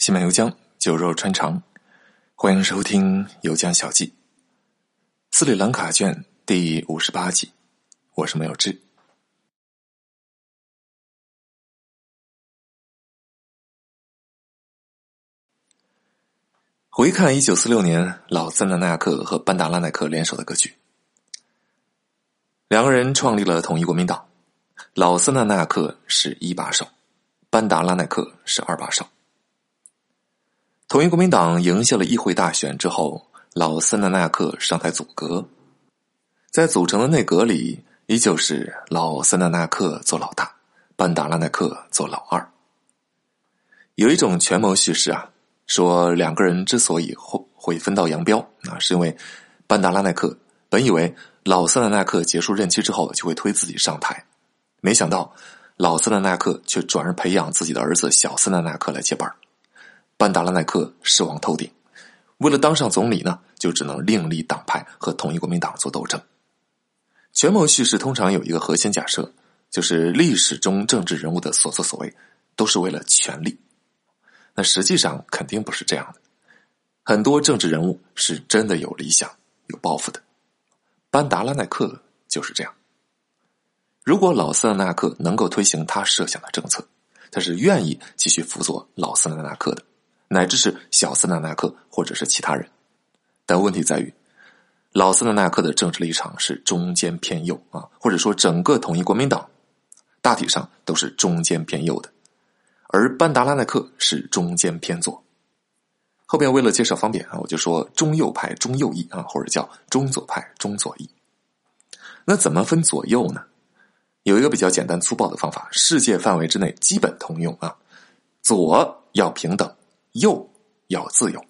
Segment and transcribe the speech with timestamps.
[0.00, 1.62] 西满油江酒肉穿肠，
[2.34, 4.06] 欢迎收听《油江小记》
[5.30, 7.52] 斯里兰卡卷第五十八集。
[8.14, 8.80] 我是没有志。
[16.88, 20.76] 回看一九四六年老森纳纳克和班达拉奈克联手的歌剧，
[22.68, 24.26] 两个人创立了统一国民党。
[24.94, 26.88] 老森纳纳克是一把手，
[27.50, 29.06] 班达拉奈克是二把手。
[30.90, 35.48] 统一国民党赢下了议会大选之后，老森纳纳克上台组阁，
[36.50, 40.52] 在组成的内阁里，依旧是老森纳纳克做老大，
[40.96, 42.50] 班达拉奈克做老二。
[43.94, 45.30] 有一种权谋叙事啊。
[45.68, 49.16] 说两个人之所以会会分道扬镳啊，是因为
[49.68, 50.36] 班达拉奈克
[50.68, 51.14] 本以为
[51.44, 54.24] 老斯纳纳克结束任期之后就会推自己上台，
[54.80, 55.32] 没想到
[55.76, 59.32] 老斯纳纳克却转而培养自己的儿子小斯纳纳克来接班
[60.20, 61.72] 班达拉奈克失望透顶，
[62.36, 66.20] 为了当上总理呢，就只能另立党派和统一国民党做斗争。
[67.32, 69.32] 权谋叙事通常有一个核心假设，
[69.70, 72.14] 就是历史中政治人物的所作所为
[72.54, 73.58] 都是为了权力。
[74.54, 76.20] 那实际上肯定不是这样的，
[77.02, 79.30] 很多政治人物是真的有理想、
[79.68, 80.20] 有抱负的。
[81.10, 82.74] 班达拉奈克就是这样。
[84.04, 86.86] 如果老斯纳纳克能够推行他设想的政策，
[87.30, 89.82] 他是愿意继续辅佐老斯纳纳克的，
[90.32, 92.64] 乃至是小斯纳纳克或者是其他人。
[93.44, 94.14] 但问题在于，
[94.92, 99.50] 老斯纳纳克的政治立场是中间偏右啊，或者说整个统一国民党
[100.22, 102.08] 大体上都是中间偏右的。
[102.86, 105.20] 而班达拉奈克是中间偏左，
[106.26, 111.10] 后边为了介绍方便啊，我就说中右派中右翼啊，或者叫中左派中左翼。
[112.24, 113.42] 那怎么分左右呢？
[114.24, 117.74] 有一个比较简单粗暴的方法，世界范围之内基本通用啊。
[118.42, 119.74] 左要平等，
[120.12, 120.52] 又
[120.88, 121.44] 要自由。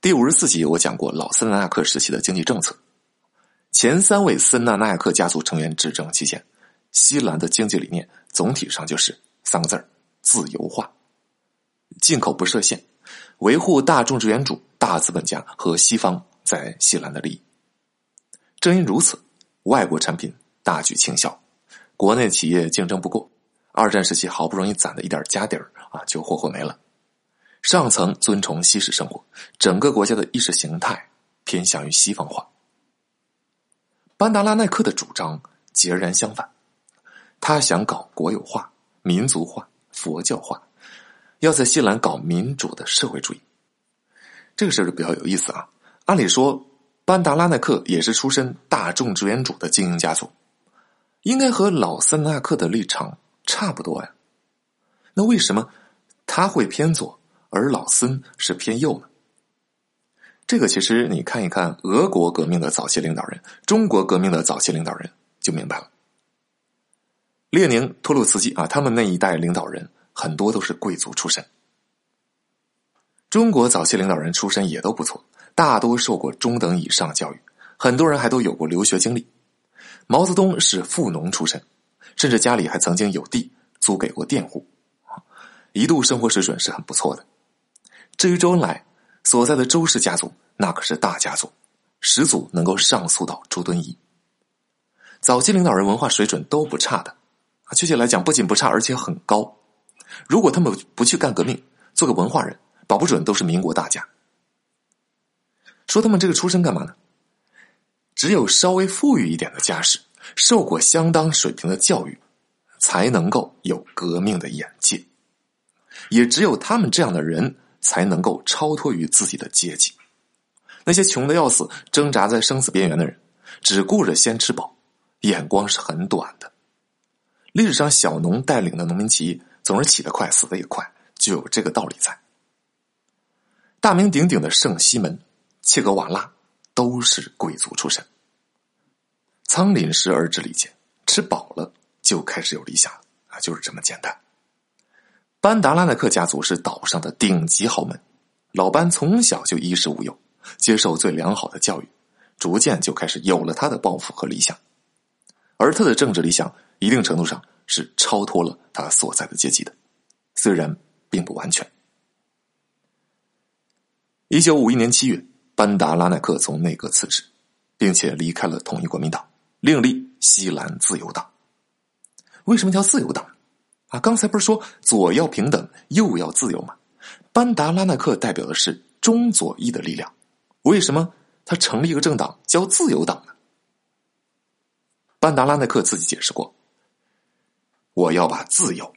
[0.00, 2.76] 第五十四集我讲过老森纳纳克时期的经济政策，
[3.72, 6.44] 前三位森纳纳克家族成员执政期间，
[6.92, 9.18] 西兰的经济理念总体上就是。
[9.46, 9.86] 三个字儿：
[10.22, 10.90] 自由化，
[12.00, 12.82] 进口不设限，
[13.38, 17.42] 维护大种植园主、大资本家和西方在西兰的利益。
[18.58, 19.22] 正因如此，
[19.64, 21.42] 外国产品大举倾销，
[21.98, 23.30] 国内企业竞争不过。
[23.76, 26.78] 二战时期好不容易攒的一点家底儿啊，就霍霍没了。
[27.60, 29.24] 上层尊崇西式生活，
[29.58, 31.10] 整个国家的意识形态
[31.42, 32.48] 偏向于西方化。
[34.16, 35.42] 班达拉奈克的主张
[35.72, 36.48] 截然相反，
[37.40, 38.70] 他想搞国有化。
[39.06, 40.62] 民族化、佛教化，
[41.40, 43.40] 要在西兰搞民主的社会主义，
[44.56, 45.68] 这个事儿就比较有意思啊。
[46.06, 46.64] 按理说，
[47.04, 50.30] 班达拉奈克也是出身大众植园主的精英家族，
[51.20, 54.10] 应该和老森纳克的立场差不多呀。
[55.14, 55.70] 那为什么
[56.26, 57.18] 他会偏左，
[57.50, 59.08] 而老孙是偏右呢？
[60.46, 65.10] 这个其实你看一看俄国革命的早期领导人、中国革命的早期领导人
[65.40, 65.90] 就明白了。
[67.48, 71.46] 列宁、托洛茨基啊，他们那一代领导人很多都是贵族出身。
[73.30, 75.24] 中国早期领导人出身也都不错，
[75.54, 77.40] 大多受过中等以上教育，
[77.78, 79.26] 很多人还都有过留学经历。
[80.06, 81.64] 毛泽东是富农出身，
[82.16, 84.66] 甚至家里还曾经有地租给过佃户，
[85.72, 87.26] 一度生活水准是很不错的。
[88.16, 88.84] 至于周恩来
[89.24, 91.52] 所在的周氏家族，那可是大家族，
[92.00, 93.96] 始祖能够上溯到朱敦颐。
[95.20, 97.16] 早期领导人文化水准都不差的。
[97.64, 99.56] 啊，确切来讲，不仅不差，而且很高。
[100.28, 101.64] 如果他们不去干革命，
[101.94, 104.06] 做个文化人，保不准都是民国大家。
[105.86, 106.94] 说他们这个出身干嘛呢？
[108.14, 109.98] 只有稍微富裕一点的家世，
[110.36, 112.18] 受过相当水平的教育，
[112.78, 115.04] 才能够有革命的眼界。
[116.10, 119.92] 也只有他们这样的人，才能够超脱于自己的阶级。
[120.84, 123.18] 那些穷的要死、挣扎在生死边缘的人，
[123.62, 124.76] 只顾着先吃饱，
[125.20, 126.52] 眼光是很短的。
[127.52, 132.18] 历史上，小农带领的农民起义总是起得快，死的也快，就有这个道理在。
[133.80, 135.18] 大名鼎鼎的圣西门、
[135.62, 136.32] 切格瓦拉
[136.74, 138.04] 都是贵族出身。
[139.54, 140.68] 仓廪实而知礼节，
[141.06, 141.72] 吃饱了
[142.02, 142.92] 就开始有理想
[143.28, 144.12] 啊，就是这么简单。
[145.40, 147.96] 班达拉奈克家族是岛上的顶级豪门，
[148.50, 150.18] 老班从小就衣食无忧，
[150.58, 151.88] 接受最良好的教育，
[152.36, 154.58] 逐渐就开始有了他的抱负和理想，
[155.56, 156.52] 而他的政治理想。
[156.80, 159.72] 一定程度上是超脱了他所在的阶级的，
[160.34, 160.76] 虽然
[161.08, 161.64] 并不完全。
[164.26, 165.24] 一九五一年七月，
[165.54, 167.22] 班达拉奈克从内阁辞职，
[167.78, 169.24] 并且离开了统一国民党，
[169.64, 171.26] 另立西兰自由党。
[172.44, 173.26] 为什么叫自由党？
[173.88, 176.76] 啊，刚才不是说左要平等，右要自由吗？
[177.32, 180.12] 班达拉纳克代表的是中左翼的力量，
[180.64, 181.14] 为什么
[181.46, 183.32] 他成立一个政党叫自由党呢？
[185.18, 186.54] 班达拉纳克自己解释过
[187.94, 188.94] ：“我要把自由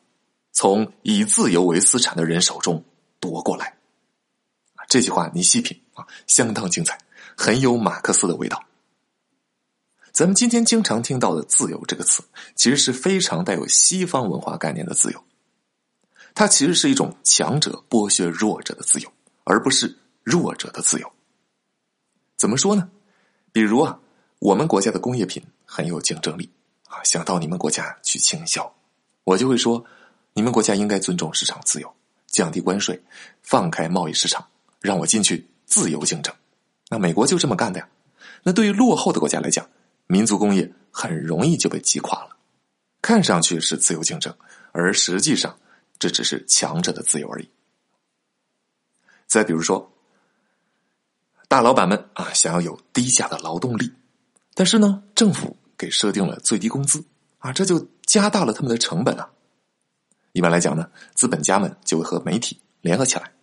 [0.51, 2.83] 从以自由为资产的人手中
[3.21, 3.77] 夺过来。”
[4.89, 6.99] 这句话你细品啊，相当精彩，
[7.37, 8.61] 很有马克思的味道。
[10.17, 12.23] 咱们今天经常听到的“自由”这个词，
[12.55, 15.23] 其实是非常带有西方文化概念的自由。
[16.33, 21.07] 它其实是一种强者剥削弱者的自由，而不是弱者的自由。
[22.35, 22.89] 怎么说呢？
[23.51, 23.99] 比如啊，
[24.39, 26.49] 我们国家的工业品很有竞争力
[26.87, 28.73] 啊，想到你们国家去倾销，
[29.23, 29.85] 我就会说，
[30.33, 31.93] 你们国家应该尊重市场自由，
[32.25, 32.99] 降低关税，
[33.43, 34.43] 放开贸易市场，
[34.81, 36.33] 让我进去自由竞争。
[36.89, 37.87] 那美国就这么干的呀。
[38.41, 39.69] 那对于落后的国家来讲，
[40.07, 42.37] 民族工业很容易就被击垮了，
[43.01, 44.33] 看上去是自由竞争，
[44.71, 45.57] 而实际上
[45.99, 47.49] 这只是强者的自由而已。
[49.27, 49.91] 再比如说，
[51.49, 53.91] 大老板们啊，想要有低价的劳动力，
[54.53, 57.03] 但是呢，政府给设定了最低工资
[57.39, 59.29] 啊，这就加大了他们的成本啊。
[60.31, 63.33] 一般来讲呢，资本家们就会和媒体联合起来，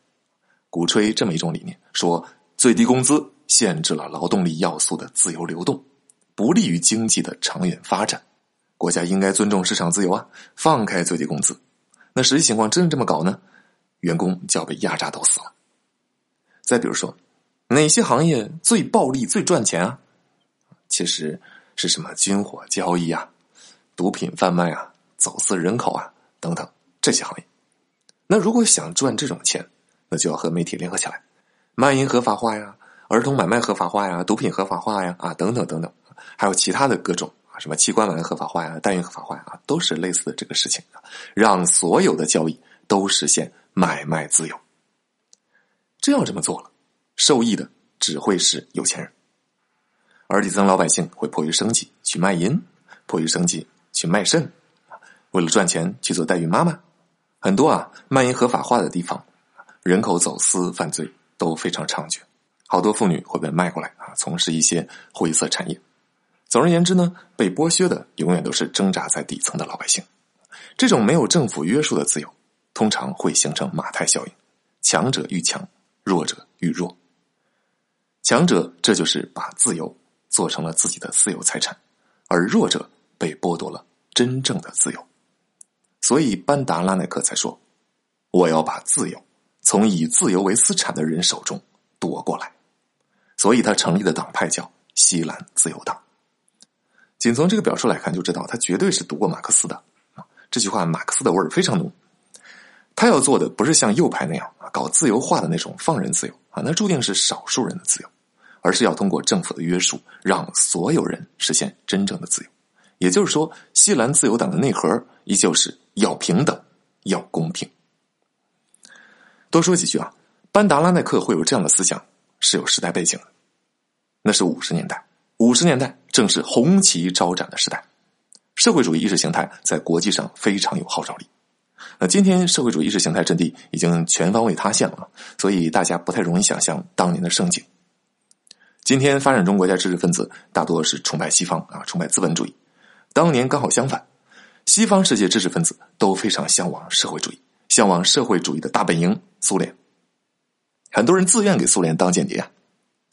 [0.70, 2.26] 鼓吹这么一种理念：说
[2.56, 5.84] 最低工资限制了劳动力要素的自由流动。
[6.34, 8.22] 不利于经济的长远发展，
[8.76, 10.26] 国家应该尊重市场自由啊，
[10.56, 11.58] 放开最低工资。
[12.12, 13.40] 那实际情况真的这么搞呢？
[14.00, 15.52] 员工就要被压榨到死了。
[16.60, 17.16] 再比如说，
[17.68, 19.98] 哪些行业最暴利、最赚钱啊？
[20.88, 21.40] 其实
[21.76, 23.28] 是什么军火交易啊、
[23.96, 26.68] 毒品贩卖啊、走私人口啊等等
[27.00, 27.44] 这些行业。
[28.26, 29.68] 那如果想赚这种钱，
[30.08, 31.22] 那就要和媒体联合起来，
[31.74, 32.76] 卖淫合法化呀，
[33.08, 35.92] 儿童买卖合法化呀，毒品合法化呀，啊等等等等。
[36.36, 41.02] 还有其他的各种啊，什么器官买卖合法化呀、代孕合法化呀，都是类似的这个事情啊，
[41.34, 44.58] 让所有的交易都实现买卖自由。
[46.00, 46.70] 这样这么做了，
[47.16, 47.68] 受益的
[47.98, 49.10] 只会是有钱人，
[50.26, 52.60] 而底层老百姓会迫于生计去卖淫，
[53.06, 54.52] 迫于生计去卖肾，
[55.30, 56.78] 为了赚钱去做代孕妈妈。
[57.38, 59.24] 很多啊，卖淫合法化的地方，
[59.82, 62.20] 人口走私犯罪都非常猖獗，
[62.66, 65.80] 好多妇女会被卖过来啊，从事一些灰色产业。
[66.54, 70.04] 总而言之呢，被剥削的永远都是挣扎在底层的老百姓。
[70.76, 72.32] 这种没有政府约束的自由，
[72.72, 74.32] 通常会形成马太效应：
[74.80, 75.66] 强者愈强，
[76.04, 76.96] 弱者愈弱。
[78.22, 79.96] 强者这就是把自由
[80.28, 81.76] 做成了自己的私有财产，
[82.28, 85.06] 而弱者被剥夺了真正的自由。
[86.02, 87.60] 所以班达拉奈克才说
[88.30, 89.20] ：“我要把自由
[89.60, 91.60] 从以自由为资产的人手中
[91.98, 92.52] 夺过来。”
[93.36, 96.00] 所以他成立的党派叫西兰自由党。
[97.24, 99.82] 仅从这个表述来看，就知道他绝对是读过马克思的。
[100.50, 101.90] 这句话马克思的味儿非常浓。
[102.94, 108.08] 他要做的不是像右派那样，搞自由化的那种放任自由啊，那注定是少数人的自由，
[108.60, 112.50] 而是要通过政府的约束，让所有人实现真正的自由。
[112.98, 116.60] 也就是说，西兰自由党的内核依旧是要平等、
[117.04, 117.66] 要公平。
[119.48, 120.12] 多说几句啊，
[120.52, 122.04] 班达拉奈克会有这样的思想，
[122.38, 123.28] 是有时代背景的，
[124.20, 125.06] 那是五十年代。
[125.44, 127.84] 五十年代正是红旗招展的时代，
[128.54, 131.26] 社会主义意识形态在国际上非常有号召力。
[131.98, 135.06] 那今天社会主义意识形态阵地已经全方位塌陷了，
[135.36, 137.62] 所以大家不太容易想象当年的盛景。
[138.84, 142.54] 今天发展中国家知识分子大多是崇拜西方啊，崇拜资本主义。
[143.12, 144.02] 当年刚好相反，
[144.64, 149.76] 西方世界知识分子都非常向往社会主义，向往社会主义的大本营苏联。
[150.90, 152.50] 很多人自愿给苏联当间谍啊。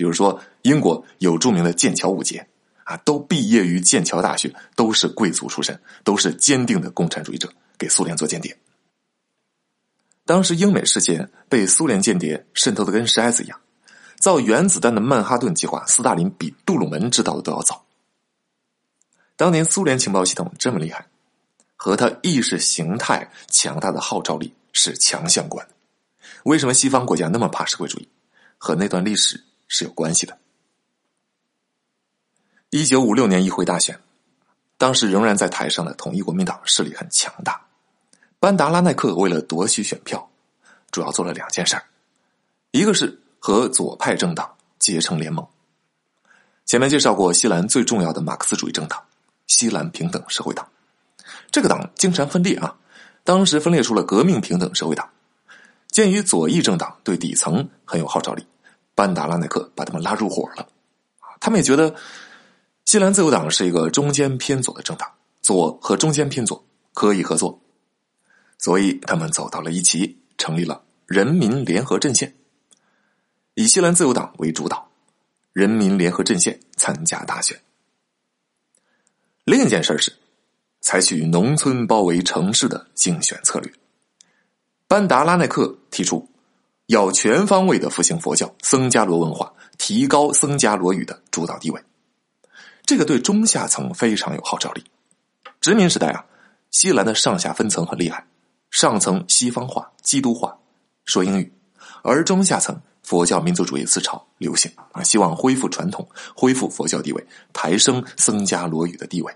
[0.01, 2.48] 比如说，英国有著名的剑桥五杰，
[2.86, 8.58] 啊，都毕业于剑桥大学，都是贵族出身，都是坚定的共产主义者，给苏联做间谍。
[10.25, 13.62] 当时英美世界被苏联间谍渗透的跟筛子一样，
[14.17, 17.86] 造原子弹的曼哈顿计划，斯大林比杜鲁门知道的都要早。
[19.36, 21.05] 当年苏联情报系统这么厉害，
[21.75, 25.74] 和他意识形态强大的号召力是强相关的。
[26.46, 28.10] 为什么西方国家那么怕社会主义？
[28.58, 29.43] 和那段历史。
[29.71, 30.37] 是有关系的。
[32.71, 33.97] 一九五六年议会大选，
[34.77, 37.65] 当时仍然在台上的统一国民党势力很强大。
[38.37, 40.29] 班达拉奈克为了夺取选票，
[40.91, 41.85] 主要做了两件事儿：
[42.71, 45.47] 一个是和左派政党结成联盟。
[46.65, 49.01] 前面介绍过，西兰最重要的马克思主义政党——
[49.47, 50.67] 西兰平等社会党。
[51.49, 52.75] 这个党经常分裂啊，
[53.23, 55.09] 当时分裂出了革命平等社会党。
[55.87, 58.45] 鉴于左翼政党对底层很有号召力。
[58.95, 60.67] 班达拉奈克把他们拉入伙了，
[61.39, 61.95] 他们也觉得
[62.86, 65.10] 西兰自由党是一个中间偏左的政党，
[65.41, 67.62] 左和中间偏左可以合作。
[68.57, 72.36] 所以他们走到了一起，成立了人民联合阵线，
[73.55, 74.91] 以西兰自由党为主导，
[75.53, 77.60] 人民联合阵线参加大选。
[79.45, 80.15] 另一件事是，
[80.81, 83.74] 采取农村包围城市的竞选策略。
[84.88, 86.29] 班达拉奈克提出，
[86.91, 91.81] 要全方位的复兴佛教僧伽罗文化，提高僧伽罗语的主导地位。
[92.86, 94.83] 这个对中下层非常有号召力。
[95.62, 96.25] 殖民时代啊，
[96.69, 98.27] 西兰的上下分层很厉害，
[98.71, 100.57] 上层西方化、基督化，
[101.05, 101.50] 说英语，
[102.03, 106.05] 而中下层佛教民族主义思潮流行啊，希望恢复传统，
[106.36, 109.33] 恢复佛教地位，抬升僧伽罗语的地位。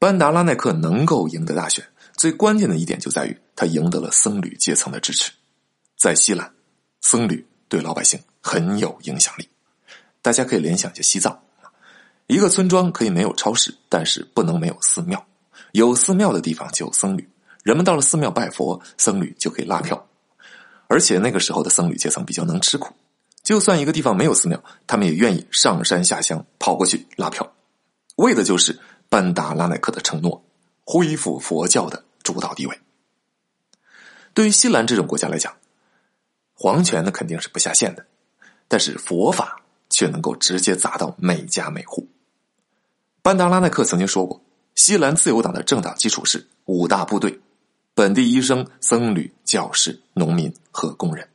[0.00, 1.86] 班达拉奈克能够赢得大选，
[2.16, 5.30] 最关键的一点就在于他赢得了僧侣阶层的支持。
[5.98, 6.50] 在西兰，
[7.02, 9.48] 僧侣对老百姓很有影响力。
[10.22, 11.42] 大家可以联想一下西藏，
[12.28, 15.26] 一个村庄可以没有超市，但是不能没有寺庙。
[15.72, 17.28] 有寺庙的地方就有僧侣，
[17.64, 20.08] 人们到了寺庙拜佛，僧侣就可以拉票。
[20.86, 22.94] 而且那个时候的僧侣阶层比较能吃苦，
[23.42, 27.52] 就算一个地方没有寺庙，他们也愿意上山下乡跑过去拉票，
[28.16, 28.78] 为的就是。
[29.10, 30.44] 班达拉奈克的承诺，
[30.84, 32.78] 恢复佛教的主导地位。
[34.34, 35.56] 对于西兰这种国家来讲，
[36.60, 38.04] 皇权呢肯定是不下线的，
[38.66, 42.08] 但是佛法却能够直接砸到每家每户。
[43.22, 44.42] 班达拉奈克曾经说过，
[44.74, 47.38] 西兰自由党的政党基础是五大部队：
[47.94, 51.28] 本地医生、僧侣、教师、农民和工人。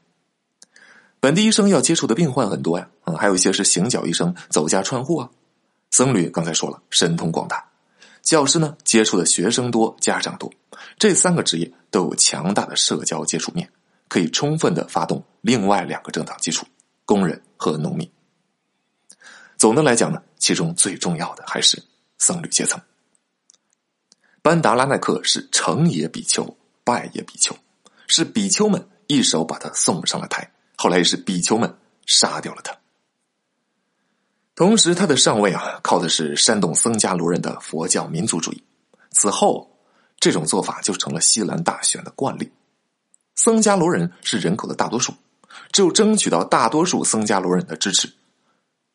[1.21, 5.29] 本地医生要接触的病患很多呀，嗯，还有一些是行脚医生，走家串户啊。
[5.91, 7.57] 僧侣刚才说了，神通广大；
[8.21, 10.51] 教师呢，接触的学生多，家长多。
[10.99, 13.69] 这三个职业都有强大的社交接触面，
[14.07, 16.65] 可以充分的发动另外两个政党基础——
[17.05, 18.09] 工人和农民。
[19.57, 21.81] 总的来讲呢，其中最重要的还是
[22.17, 22.79] 僧侣阶层。
[24.41, 27.55] 班达拉奈克是成也比丘，败也比丘，
[28.07, 32.77] 是比丘们一手把他送上了台，后来也是比丘们杀掉了他。
[34.55, 38.63] 同时，他的上位啊，靠的是煽动僧伽罗人的佛教民族主义。
[39.11, 39.79] 此后，
[40.19, 42.51] 这种做法就成了西兰大选的惯例。
[43.35, 45.13] 僧伽罗人是人口的大多数，
[45.71, 48.11] 只有争取到大多数僧伽罗人的支持，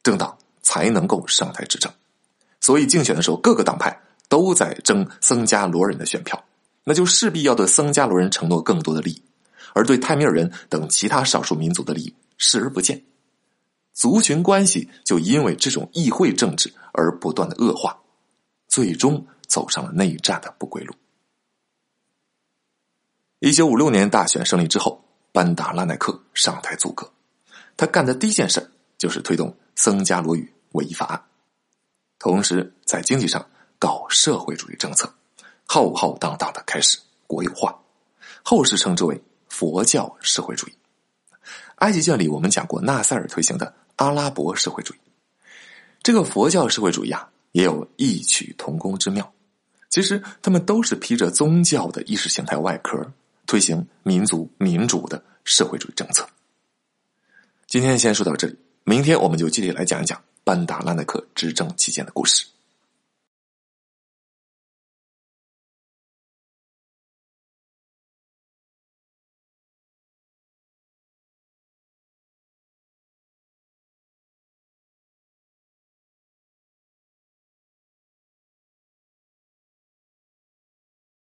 [0.02, 1.92] 政党才能够上台执政。
[2.60, 6.44] 所以，竞选的时候，各个党派都在争僧伽罗人的选票，
[6.84, 9.22] 那就势必要对僧伽罗人承诺更多的利益，
[9.74, 13.02] 而对泰米尔人等其他少数民族的利益视而不见。
[13.92, 17.98] 族群关系就因为这种议会政治而不断的恶化，
[18.68, 20.94] 最终走上了内战的不归路。
[23.40, 27.08] 一九五六年大选胜利之后，班达拉奈克上台组阁，
[27.76, 28.68] 他干的第一件事
[28.98, 31.22] 就是推动僧伽罗语唯一法案，
[32.18, 35.08] 同时在经济上搞社会主义政策，
[35.66, 37.78] 浩浩荡荡的开始国有化，
[38.42, 40.72] 后世称之为佛教社会主义。
[41.76, 43.72] 埃及卷里我们讲过纳赛尔推行的。
[43.98, 44.98] 阿拉伯社会主义，
[46.02, 49.32] 这个佛教社会主义啊，也有异曲同工之妙。
[49.88, 53.12] 其实他们都是披着宗教的意识形态外壳，
[53.48, 56.28] 推行民族民主的社会主义政策。
[57.66, 62.46] 今天先说到这里，明天我们就具体来讲一讲班达拉奈克执政期间的故事。